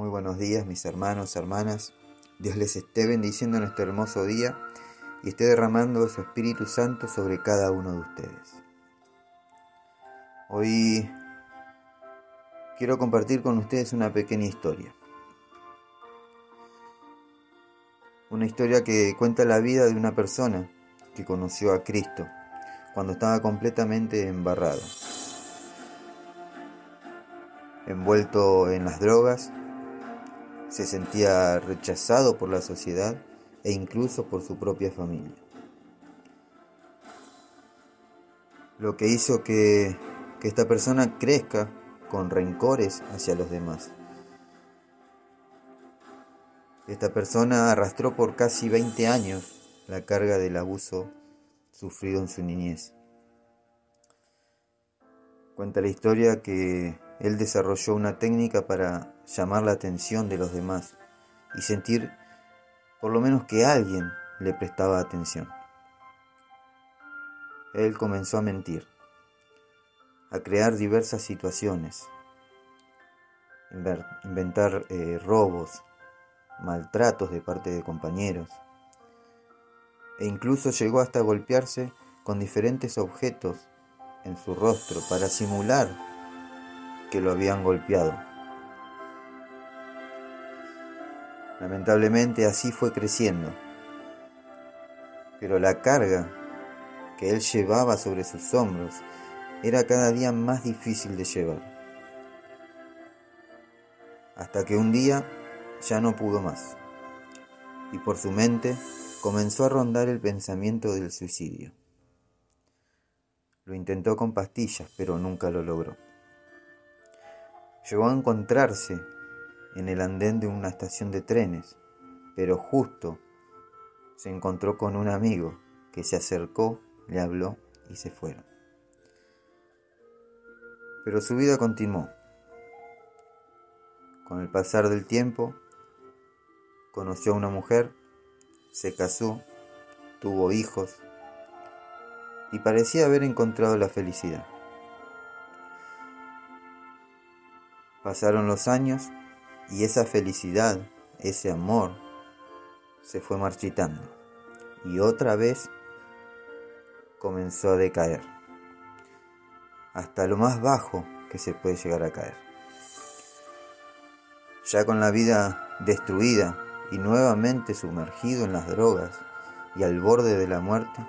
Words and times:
Muy 0.00 0.08
buenos 0.08 0.38
días 0.38 0.64
mis 0.64 0.86
hermanos, 0.86 1.36
hermanas. 1.36 1.92
Dios 2.38 2.56
les 2.56 2.74
esté 2.74 3.06
bendiciendo 3.06 3.58
en 3.58 3.64
este 3.64 3.82
hermoso 3.82 4.24
día 4.24 4.58
y 5.22 5.28
esté 5.28 5.44
derramando 5.44 6.08
su 6.08 6.22
Espíritu 6.22 6.64
Santo 6.64 7.06
sobre 7.06 7.42
cada 7.42 7.70
uno 7.70 7.92
de 7.92 7.98
ustedes. 7.98 8.62
Hoy 10.48 11.10
quiero 12.78 12.96
compartir 12.96 13.42
con 13.42 13.58
ustedes 13.58 13.92
una 13.92 14.10
pequeña 14.10 14.46
historia. 14.46 14.94
Una 18.30 18.46
historia 18.46 18.82
que 18.82 19.14
cuenta 19.18 19.44
la 19.44 19.58
vida 19.58 19.84
de 19.84 19.92
una 19.92 20.14
persona 20.14 20.70
que 21.14 21.26
conoció 21.26 21.74
a 21.74 21.84
Cristo 21.84 22.26
cuando 22.94 23.12
estaba 23.12 23.42
completamente 23.42 24.28
embarrado, 24.28 24.80
envuelto 27.86 28.70
en 28.70 28.86
las 28.86 28.98
drogas, 28.98 29.52
se 30.70 30.86
sentía 30.86 31.58
rechazado 31.58 32.38
por 32.38 32.48
la 32.48 32.62
sociedad 32.62 33.16
e 33.64 33.72
incluso 33.72 34.26
por 34.26 34.42
su 34.42 34.56
propia 34.56 34.90
familia. 34.90 35.34
Lo 38.78 38.96
que 38.96 39.08
hizo 39.08 39.42
que, 39.42 39.98
que 40.40 40.48
esta 40.48 40.66
persona 40.66 41.18
crezca 41.18 41.70
con 42.08 42.30
rencores 42.30 43.02
hacia 43.12 43.34
los 43.34 43.50
demás. 43.50 43.90
Esta 46.86 47.12
persona 47.12 47.70
arrastró 47.70 48.16
por 48.16 48.36
casi 48.36 48.68
20 48.68 49.06
años 49.06 49.82
la 49.86 50.06
carga 50.06 50.38
del 50.38 50.56
abuso 50.56 51.10
sufrido 51.72 52.20
en 52.20 52.28
su 52.28 52.42
niñez. 52.42 52.94
Cuenta 55.56 55.80
la 55.80 55.88
historia 55.88 56.42
que 56.42 56.98
él 57.20 57.36
desarrolló 57.36 57.94
una 57.94 58.18
técnica 58.18 58.66
para 58.66 59.12
llamar 59.26 59.62
la 59.62 59.72
atención 59.72 60.28
de 60.28 60.38
los 60.38 60.52
demás 60.52 60.96
y 61.54 61.60
sentir 61.60 62.10
por 63.00 63.12
lo 63.12 63.20
menos 63.20 63.44
que 63.44 63.64
alguien 63.64 64.10
le 64.40 64.54
prestaba 64.54 64.98
atención. 64.98 65.48
Él 67.74 67.96
comenzó 67.96 68.38
a 68.38 68.42
mentir, 68.42 68.86
a 70.30 70.40
crear 70.40 70.76
diversas 70.76 71.20
situaciones, 71.22 72.08
inventar 74.24 74.86
eh, 74.88 75.20
robos, 75.22 75.84
maltratos 76.60 77.30
de 77.30 77.40
parte 77.42 77.70
de 77.70 77.82
compañeros, 77.82 78.48
e 80.18 80.26
incluso 80.26 80.70
llegó 80.70 81.00
hasta 81.00 81.20
golpearse 81.20 81.92
con 82.24 82.40
diferentes 82.40 82.98
objetos 82.98 83.68
en 84.24 84.36
su 84.36 84.54
rostro 84.54 85.00
para 85.08 85.28
simular 85.28 86.09
que 87.10 87.20
lo 87.20 87.32
habían 87.32 87.64
golpeado. 87.64 88.16
Lamentablemente 91.60 92.46
así 92.46 92.72
fue 92.72 92.92
creciendo, 92.92 93.52
pero 95.38 95.58
la 95.58 95.82
carga 95.82 96.30
que 97.18 97.30
él 97.30 97.40
llevaba 97.40 97.98
sobre 97.98 98.24
sus 98.24 98.54
hombros 98.54 98.94
era 99.62 99.86
cada 99.86 100.10
día 100.10 100.32
más 100.32 100.64
difícil 100.64 101.18
de 101.18 101.24
llevar, 101.24 101.60
hasta 104.36 104.64
que 104.64 104.76
un 104.76 104.90
día 104.90 105.26
ya 105.86 106.00
no 106.00 106.16
pudo 106.16 106.40
más, 106.40 106.78
y 107.92 107.98
por 107.98 108.16
su 108.16 108.30
mente 108.30 108.74
comenzó 109.20 109.66
a 109.66 109.68
rondar 109.68 110.08
el 110.08 110.18
pensamiento 110.18 110.94
del 110.94 111.12
suicidio. 111.12 111.72
Lo 113.66 113.74
intentó 113.74 114.16
con 114.16 114.32
pastillas, 114.32 114.90
pero 114.96 115.18
nunca 115.18 115.50
lo 115.50 115.62
logró. 115.62 116.09
Llegó 117.88 118.08
a 118.08 118.12
encontrarse 118.12 119.00
en 119.74 119.88
el 119.88 120.00
andén 120.00 120.40
de 120.40 120.46
una 120.46 120.68
estación 120.68 121.10
de 121.10 121.22
trenes, 121.22 121.76
pero 122.36 122.56
justo 122.56 123.18
se 124.16 124.30
encontró 124.30 124.76
con 124.76 124.96
un 124.96 125.08
amigo 125.08 125.58
que 125.92 126.04
se 126.04 126.16
acercó, 126.16 126.80
le 127.08 127.20
habló 127.20 127.56
y 127.88 127.96
se 127.96 128.10
fueron. 128.10 128.44
Pero 131.04 131.20
su 131.20 131.36
vida 131.36 131.56
continuó. 131.56 132.10
Con 134.28 134.40
el 134.40 134.50
pasar 134.50 134.88
del 134.88 135.06
tiempo, 135.06 135.54
conoció 136.92 137.32
a 137.32 137.36
una 137.36 137.48
mujer, 137.48 137.92
se 138.72 138.94
casó, 138.94 139.42
tuvo 140.20 140.52
hijos 140.52 141.00
y 142.52 142.58
parecía 142.58 143.06
haber 143.06 143.22
encontrado 143.22 143.76
la 143.76 143.88
felicidad. 143.88 144.46
Pasaron 148.02 148.46
los 148.46 148.66
años 148.66 149.10
y 149.68 149.84
esa 149.84 150.04
felicidad, 150.04 150.80
ese 151.18 151.50
amor, 151.50 151.92
se 153.02 153.20
fue 153.20 153.36
marchitando 153.36 154.02
y 154.84 155.00
otra 155.00 155.36
vez 155.36 155.70
comenzó 157.18 157.70
a 157.70 157.76
decaer, 157.76 158.22
hasta 159.92 160.26
lo 160.26 160.36
más 160.36 160.60
bajo 160.60 161.04
que 161.30 161.38
se 161.38 161.52
puede 161.52 161.76
llegar 161.76 162.02
a 162.02 162.10
caer. 162.10 162.34
Ya 164.64 164.84
con 164.84 165.00
la 165.00 165.10
vida 165.10 165.68
destruida 165.80 166.56
y 166.90 166.98
nuevamente 166.98 167.74
sumergido 167.74 168.44
en 168.44 168.52
las 168.52 168.68
drogas 168.68 169.18
y 169.76 169.82
al 169.82 170.00
borde 170.00 170.38
de 170.38 170.48
la 170.48 170.60
muerte, 170.60 171.06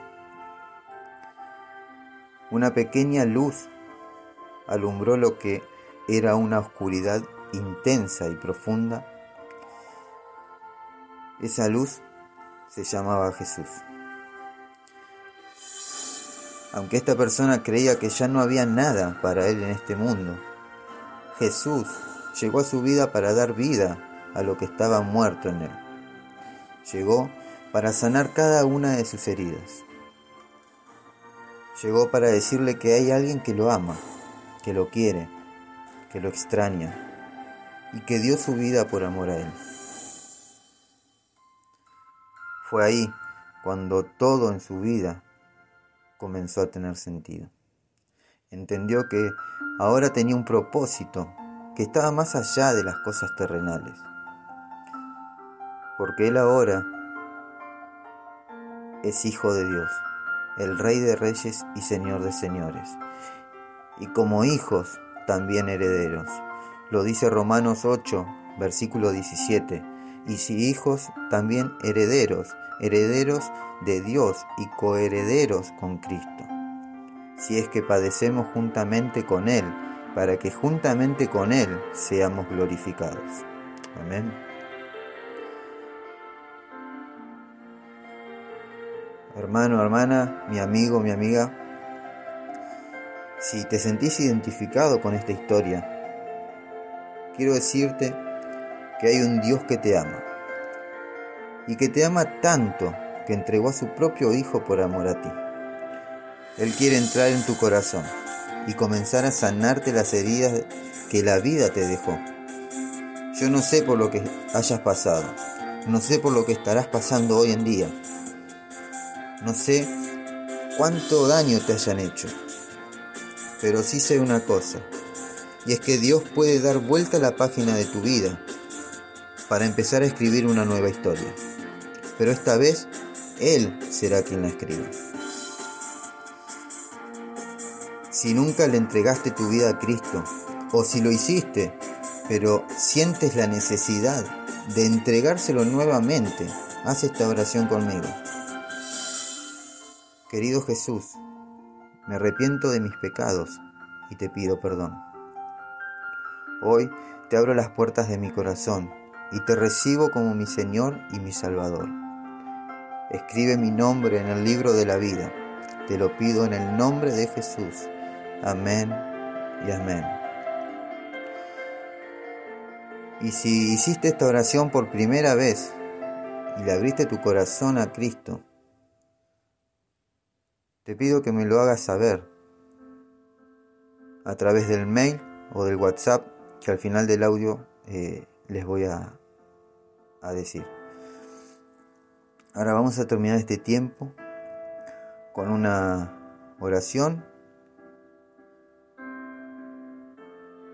una 2.50 2.74
pequeña 2.74 3.24
luz 3.24 3.70
alumbró 4.68 5.16
lo 5.16 5.40
que 5.40 5.64
era 6.08 6.36
una 6.36 6.60
oscuridad 6.60 7.24
intensa 7.54 8.28
y 8.28 8.36
profunda, 8.36 9.06
esa 11.42 11.68
luz 11.68 12.02
se 12.70 12.84
llamaba 12.84 13.34
Jesús. 13.34 13.68
Aunque 16.74 16.98
esta 16.98 17.16
persona 17.16 17.64
creía 17.64 18.00
que 18.00 18.10
ya 18.10 18.28
no 18.28 18.40
había 18.40 18.66
nada 18.66 19.20
para 19.22 19.48
él 19.48 19.64
en 19.64 19.72
este 19.72 19.96
mundo, 19.96 20.38
Jesús 21.38 21.88
llegó 22.40 22.60
a 22.60 22.64
su 22.64 22.82
vida 22.82 23.12
para 23.12 23.34
dar 23.34 23.54
vida 23.54 23.98
a 24.34 24.42
lo 24.42 24.58
que 24.58 24.66
estaba 24.66 25.02
muerto 25.02 25.50
en 25.50 25.64
él. 25.64 25.72
Llegó 26.94 27.30
para 27.72 27.92
sanar 27.92 28.34
cada 28.34 28.66
una 28.66 28.92
de 28.92 29.06
sus 29.06 29.28
heridas. 29.28 29.84
Llegó 31.82 32.12
para 32.12 32.28
decirle 32.28 32.78
que 32.78 32.94
hay 32.94 33.12
alguien 33.12 33.42
que 33.42 33.54
lo 33.54 33.72
ama, 33.72 33.98
que 34.64 34.74
lo 34.74 34.90
quiere, 34.90 35.28
que 36.12 36.20
lo 36.20 36.30
extraña 36.30 36.94
y 37.94 38.02
que 38.02 38.20
dio 38.20 38.38
su 38.38 38.56
vida 38.56 38.88
por 38.88 39.04
amor 39.04 39.30
a 39.30 39.38
Él. 39.38 39.52
Fue 42.70 42.86
ahí 42.86 43.14
cuando 43.64 44.04
todo 44.04 44.52
en 44.52 44.60
su 44.60 44.80
vida 44.80 45.24
comenzó 46.18 46.62
a 46.62 46.68
tener 46.68 46.96
sentido. 46.96 47.50
Entendió 48.50 49.08
que 49.10 49.30
ahora 49.80 50.14
tenía 50.14 50.36
un 50.36 50.46
propósito 50.46 51.34
que 51.76 51.84
estaba 51.84 52.12
más 52.12 52.36
allá 52.36 52.74
de 52.74 52.84
las 52.84 52.98
cosas 53.00 53.32
terrenales. 53.38 53.98
Porque 55.98 56.28
Él 56.28 56.38
ahora 56.38 56.86
es 59.04 59.26
hijo 59.26 59.54
de 59.54 59.66
Dios, 59.66 59.92
el 60.58 60.78
Rey 60.78 61.00
de 61.00 61.16
Reyes 61.16 61.66
y 61.76 61.82
Señor 61.82 62.24
de 62.24 62.32
Señores. 62.32 62.90
Y 64.00 64.08
como 64.08 64.44
hijos 64.44 65.00
también 65.28 65.70
herederos. 65.70 66.30
Lo 66.90 67.04
dice 67.04 67.30
Romanos 67.30 67.86
8, 67.86 68.26
versículo 68.60 69.12
17. 69.12 69.84
Y 70.28 70.38
si 70.38 70.70
hijos, 70.70 71.10
también 71.30 71.72
herederos, 71.84 72.56
herederos 72.80 73.52
de 73.86 74.02
Dios 74.02 74.46
y 74.58 74.68
coherederos 74.68 75.72
con 75.80 75.98
Cristo. 75.98 76.48
Si 77.38 77.58
es 77.58 77.70
que 77.70 77.82
padecemos 77.82 78.48
juntamente 78.54 79.26
con 79.26 79.50
Él, 79.50 79.66
para 80.14 80.38
que 80.38 80.52
juntamente 80.52 81.28
con 81.28 81.54
Él 81.54 81.80
seamos 81.94 82.48
glorificados. 82.50 83.46
Amén. 84.00 84.32
Hermano, 89.36 89.82
hermana, 89.82 90.46
mi 90.50 90.60
amigo, 90.60 91.00
mi 91.00 91.10
amiga, 91.10 91.61
si 93.42 93.64
te 93.66 93.80
sentís 93.80 94.20
identificado 94.20 95.02
con 95.02 95.16
esta 95.16 95.32
historia, 95.32 95.88
quiero 97.36 97.56
decirte 97.56 98.16
que 99.00 99.08
hay 99.08 99.22
un 99.22 99.42
Dios 99.42 99.64
que 99.64 99.78
te 99.78 99.98
ama 99.98 100.24
y 101.66 101.76
que 101.76 101.90
te 101.90 102.06
ama 102.06 102.40
tanto 102.40 102.96
que 103.26 103.34
entregó 103.34 103.70
a 103.70 103.74
su 103.74 103.88
propio 103.96 104.32
Hijo 104.32 104.64
por 104.64 104.80
amor 104.80 105.08
a 105.08 105.20
ti. 105.20 105.30
Él 106.60 106.72
quiere 106.74 106.98
entrar 106.98 107.30
en 107.30 107.44
tu 107.44 107.58
corazón 107.58 108.04
y 108.68 108.74
comenzar 108.74 109.26
a 109.26 109.32
sanarte 109.32 109.92
las 109.92 110.14
heridas 110.14 110.64
que 111.10 111.24
la 111.24 111.40
vida 111.40 111.70
te 111.70 111.88
dejó. 111.88 112.20
Yo 113.40 113.50
no 113.50 113.62
sé 113.64 113.82
por 113.82 113.98
lo 113.98 114.12
que 114.12 114.22
hayas 114.54 114.80
pasado, 114.82 115.24
no 115.88 116.00
sé 116.00 116.20
por 116.20 116.32
lo 116.32 116.46
que 116.46 116.52
estarás 116.52 116.86
pasando 116.88 117.38
hoy 117.38 117.54
en 117.54 117.64
día, 117.64 117.90
no 119.42 119.56
sé 119.56 119.88
cuánto 120.78 121.28
daño 121.28 121.60
te 121.66 121.74
hayan 121.74 122.00
hecho, 122.00 122.28
pero 123.62 123.84
sí 123.84 124.00
sé 124.00 124.20
una 124.20 124.44
cosa, 124.44 124.80
y 125.66 125.74
es 125.74 125.80
que 125.80 125.98
Dios 125.98 126.24
puede 126.36 126.60
dar 126.60 126.80
vuelta 126.80 127.18
a 127.18 127.22
la 127.22 127.36
página 127.36 127.76
de 127.76 127.86
tu 127.86 128.02
vida 128.02 128.44
para 129.48 129.66
empezar 129.66 130.02
a 130.02 130.06
escribir 130.06 130.48
una 130.48 130.66
nueva 130.66 130.90
historia. 130.90 131.36
Pero 132.18 132.32
esta 132.32 132.58
vez 132.58 132.88
Él 133.40 133.78
será 133.92 134.24
quien 134.24 134.42
la 134.42 134.48
escriba. 134.48 134.88
Si 138.10 138.34
nunca 138.34 138.68
le 138.68 138.78
entregaste 138.78 139.32
tu 139.32 139.50
vida 139.50 139.70
a 139.70 139.80
Cristo, 139.80 140.24
o 140.72 140.84
si 140.84 141.02
lo 141.02 141.12
hiciste, 141.12 141.78
pero 142.28 142.66
sientes 142.78 143.36
la 143.36 143.48
necesidad 143.48 144.24
de 144.76 144.86
entregárselo 144.86 145.66
nuevamente, 145.66 146.48
haz 146.86 147.04
esta 147.04 147.28
oración 147.28 147.68
conmigo. 147.68 148.08
Querido 150.30 150.62
Jesús, 150.62 151.06
me 152.12 152.18
arrepiento 152.18 152.70
de 152.72 152.82
mis 152.82 152.94
pecados 152.98 153.62
y 154.10 154.18
te 154.18 154.30
pido 154.30 154.60
perdón. 154.60 155.02
Hoy 156.62 156.92
te 157.30 157.38
abro 157.38 157.54
las 157.54 157.70
puertas 157.70 158.10
de 158.10 158.18
mi 158.18 158.32
corazón 158.32 158.92
y 159.32 159.40
te 159.46 159.56
recibo 159.56 160.12
como 160.12 160.36
mi 160.36 160.46
Señor 160.46 161.00
y 161.14 161.22
mi 161.22 161.32
Salvador. 161.32 161.88
Escribe 163.12 163.56
mi 163.56 163.72
nombre 163.72 164.20
en 164.20 164.28
el 164.28 164.44
libro 164.44 164.74
de 164.74 164.86
la 164.86 164.98
vida. 164.98 165.32
Te 165.88 165.98
lo 165.98 166.18
pido 166.18 166.44
en 166.44 166.52
el 166.52 166.76
nombre 166.76 167.14
de 167.14 167.28
Jesús. 167.28 167.88
Amén 168.44 168.94
y 169.66 169.72
amén. 169.72 170.04
Y 173.22 173.32
si 173.32 173.74
hiciste 173.74 174.10
esta 174.10 174.28
oración 174.28 174.70
por 174.70 174.92
primera 174.92 175.34
vez 175.34 175.72
y 176.60 176.64
le 176.64 176.74
abriste 176.74 177.06
tu 177.06 177.22
corazón 177.22 177.78
a 177.78 177.94
Cristo, 177.94 178.44
te 180.84 180.96
pido 180.96 181.22
que 181.22 181.32
me 181.32 181.46
lo 181.46 181.60
hagas 181.60 181.82
saber 181.82 182.28
a 184.26 184.36
través 184.36 184.68
del 184.68 184.88
mail 184.88 185.22
o 185.54 185.64
del 185.64 185.76
WhatsApp 185.76 186.26
que 186.60 186.72
al 186.72 186.80
final 186.80 187.08
del 187.08 187.24
audio 187.24 187.68
eh, 187.88 188.26
les 188.48 188.66
voy 188.66 188.86
a, 188.86 189.20
a 190.22 190.34
decir. 190.34 190.66
Ahora 192.54 192.74
vamos 192.74 192.98
a 193.00 193.08
terminar 193.08 193.38
este 193.38 193.58
tiempo 193.58 194.12
con 195.34 195.52
una 195.52 196.18
oración. 196.60 197.26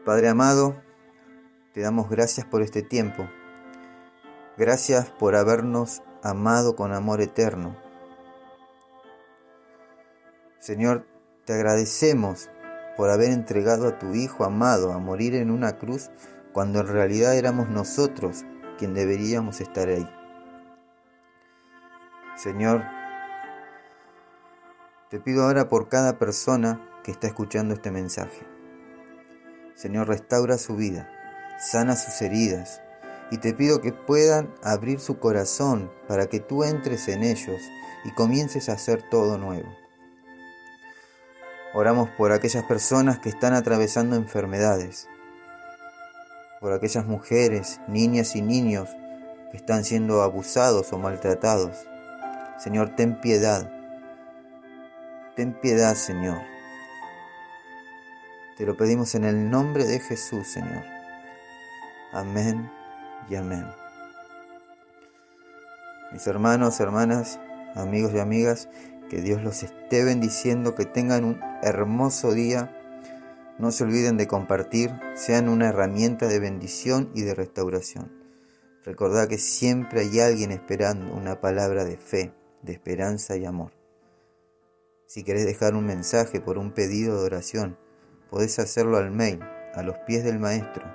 Padre 0.06 0.30
amado, 0.30 0.82
te 1.74 1.82
damos 1.82 2.10
gracias 2.10 2.46
por 2.46 2.62
este 2.62 2.82
tiempo. 2.82 3.28
Gracias 4.58 5.10
por 5.12 5.36
habernos 5.36 6.02
amado 6.24 6.76
con 6.76 6.94
amor 6.94 7.22
eterno. 7.22 7.87
Señor, 10.68 11.08
te 11.46 11.54
agradecemos 11.54 12.50
por 12.98 13.10
haber 13.10 13.32
entregado 13.32 13.88
a 13.88 14.00
tu 14.00 14.16
Hijo 14.16 14.44
amado 14.44 14.92
a 14.92 15.00
morir 15.00 15.34
en 15.34 15.50
una 15.50 15.78
cruz 15.78 16.12
cuando 16.52 16.82
en 16.82 16.88
realidad 16.88 17.38
éramos 17.38 17.70
nosotros 17.70 18.44
quien 18.78 18.94
deberíamos 18.94 19.62
estar 19.62 19.88
ahí. 19.88 20.06
Señor, 22.36 22.84
te 25.10 25.22
pido 25.22 25.46
ahora 25.46 25.70
por 25.70 25.88
cada 25.88 26.20
persona 26.20 26.86
que 27.02 27.12
está 27.12 27.28
escuchando 27.28 27.74
este 27.74 27.90
mensaje. 27.90 28.46
Señor, 29.74 30.10
restaura 30.10 30.58
su 30.58 30.76
vida, 30.76 31.10
sana 31.60 31.96
sus 31.96 32.22
heridas 32.22 32.82
y 33.32 33.38
te 33.38 33.54
pido 33.54 33.80
que 33.80 33.94
puedan 33.94 34.54
abrir 34.64 35.00
su 35.00 35.18
corazón 35.18 35.90
para 36.10 36.28
que 36.28 36.42
tú 36.42 36.66
entres 36.66 37.08
en 37.08 37.24
ellos 37.24 37.62
y 38.04 38.12
comiences 38.16 38.68
a 38.68 38.74
hacer 38.74 39.02
todo 39.10 39.38
nuevo. 39.38 39.87
Oramos 41.80 42.10
por 42.10 42.32
aquellas 42.32 42.64
personas 42.64 43.20
que 43.20 43.30
están 43.30 43.54
atravesando 43.54 44.16
enfermedades, 44.16 45.08
por 46.60 46.74
aquellas 46.74 47.06
mujeres, 47.06 47.80
niñas 47.88 48.36
y 48.36 48.42
niños 48.42 48.90
que 49.52 49.58
están 49.58 49.84
siendo 49.84 50.24
abusados 50.24 50.92
o 50.92 50.98
maltratados. 50.98 51.78
Señor, 52.58 52.96
ten 52.96 53.22
piedad. 53.22 53.72
Ten 55.36 55.54
piedad, 55.54 55.94
Señor. 55.94 56.42
Te 58.58 58.66
lo 58.66 58.76
pedimos 58.76 59.14
en 59.14 59.26
el 59.26 59.48
nombre 59.48 59.86
de 59.86 60.00
Jesús, 60.00 60.48
Señor. 60.48 60.84
Amén 62.12 62.72
y 63.30 63.36
amén. 63.36 63.68
Mis 66.12 66.26
hermanos, 66.26 66.80
hermanas, 66.80 67.40
amigos 67.76 68.14
y 68.16 68.20
amigas, 68.20 68.68
que 69.10 69.22
Dios 69.22 69.42
los 69.44 69.64
esté 69.64 70.04
bendiciendo, 70.04 70.76
que 70.76 70.86
tengan 70.86 71.24
un 71.24 71.40
hermoso 71.62 72.34
día. 72.34 72.74
No 73.58 73.72
se 73.72 73.84
olviden 73.84 74.18
de 74.18 74.28
compartir, 74.28 74.92
sean 75.16 75.50
una 75.50 75.70
herramienta 75.70 76.28
de 76.28 76.40
bendición 76.40 77.10
y 77.14 77.22
de 77.22 77.34
restauración. 77.34 78.12
Recordad 78.84 79.28
que 79.28 79.38
siempre 79.38 80.02
hay 80.02 80.20
alguien 80.20 80.52
esperando 80.52 81.14
una 81.14 81.42
palabra 81.42 81.84
de 81.84 81.98
fe, 81.98 82.34
de 82.62 82.74
esperanza 82.74 83.36
y 83.36 83.46
amor. 83.46 83.72
Si 85.08 85.24
querés 85.24 85.46
dejar 85.46 85.76
un 85.76 85.86
mensaje 85.86 86.40
por 86.42 86.58
un 86.58 86.72
pedido 86.72 87.20
de 87.20 87.26
oración, 87.26 87.78
podés 88.30 88.60
hacerlo 88.60 88.98
al 88.98 89.12
mail 89.12 89.40
a 89.74 89.82
los 89.84 89.98
pies 90.06 90.24
del 90.24 90.40
maestro 90.40 90.86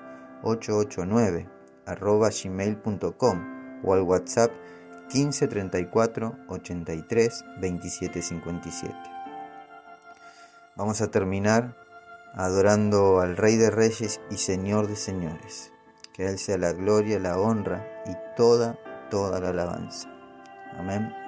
889 0.42 1.48
arroba 1.86 2.30
gmail.com 2.30 3.82
o 3.84 3.94
al 3.94 4.02
WhatsApp 4.02 4.52
15 5.12 5.46
34 5.46 6.38
83 6.48 7.44
27 7.60 8.22
57. 8.22 8.94
Vamos 10.74 11.02
a 11.02 11.10
terminar 11.10 11.76
adorando 12.32 13.20
al 13.20 13.36
Rey 13.36 13.56
de 13.56 13.70
Reyes 13.70 14.22
y 14.30 14.38
Señor 14.38 14.88
de 14.88 14.96
Señores. 14.96 15.70
Que 16.14 16.28
Él 16.28 16.38
sea 16.38 16.56
la 16.56 16.72
gloria, 16.72 17.18
la 17.18 17.38
honra 17.38 17.86
y 18.06 18.16
toda, 18.38 18.78
toda 19.10 19.38
la 19.38 19.50
alabanza. 19.50 20.08
Amén. 20.78 21.21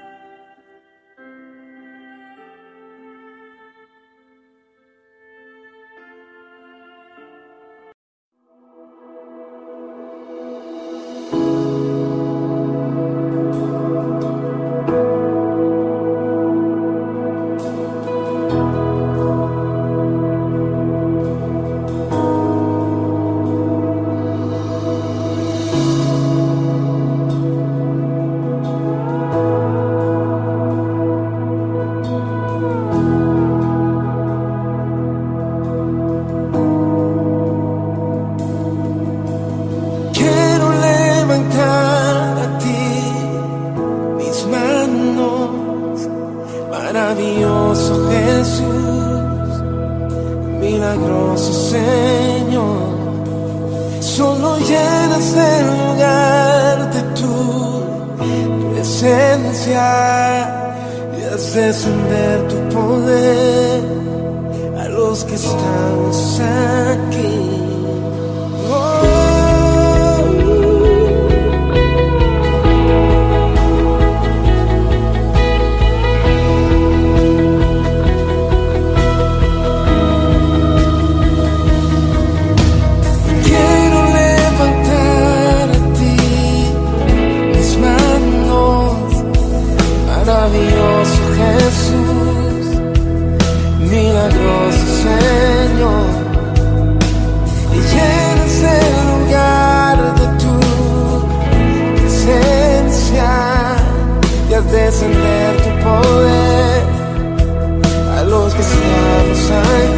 descender 61.66 62.46
tu 62.48 62.56
poder 62.76 63.82
a 64.78 64.88
los 64.88 65.24
que 65.24 65.34
estamos 65.34 66.40
aquí. 66.40 67.73
maravilloso 90.44 91.22
Jesús, 91.38 92.66
milagroso 93.80 94.84
Señor, 95.04 96.08
y 97.72 97.78
llenas 97.92 98.56
el 98.78 98.94
lugar 99.10 99.96
de 100.20 100.26
tu 100.42 100.54
presencia 101.96 103.28
y 104.50 104.54
haz 104.54 104.66
descender 104.70 105.52
tu 105.62 105.70
poder 105.82 106.82
a 108.18 108.22
los 108.24 108.54
que 108.54 108.60
estamos 108.60 109.50
aquí. 109.50 109.93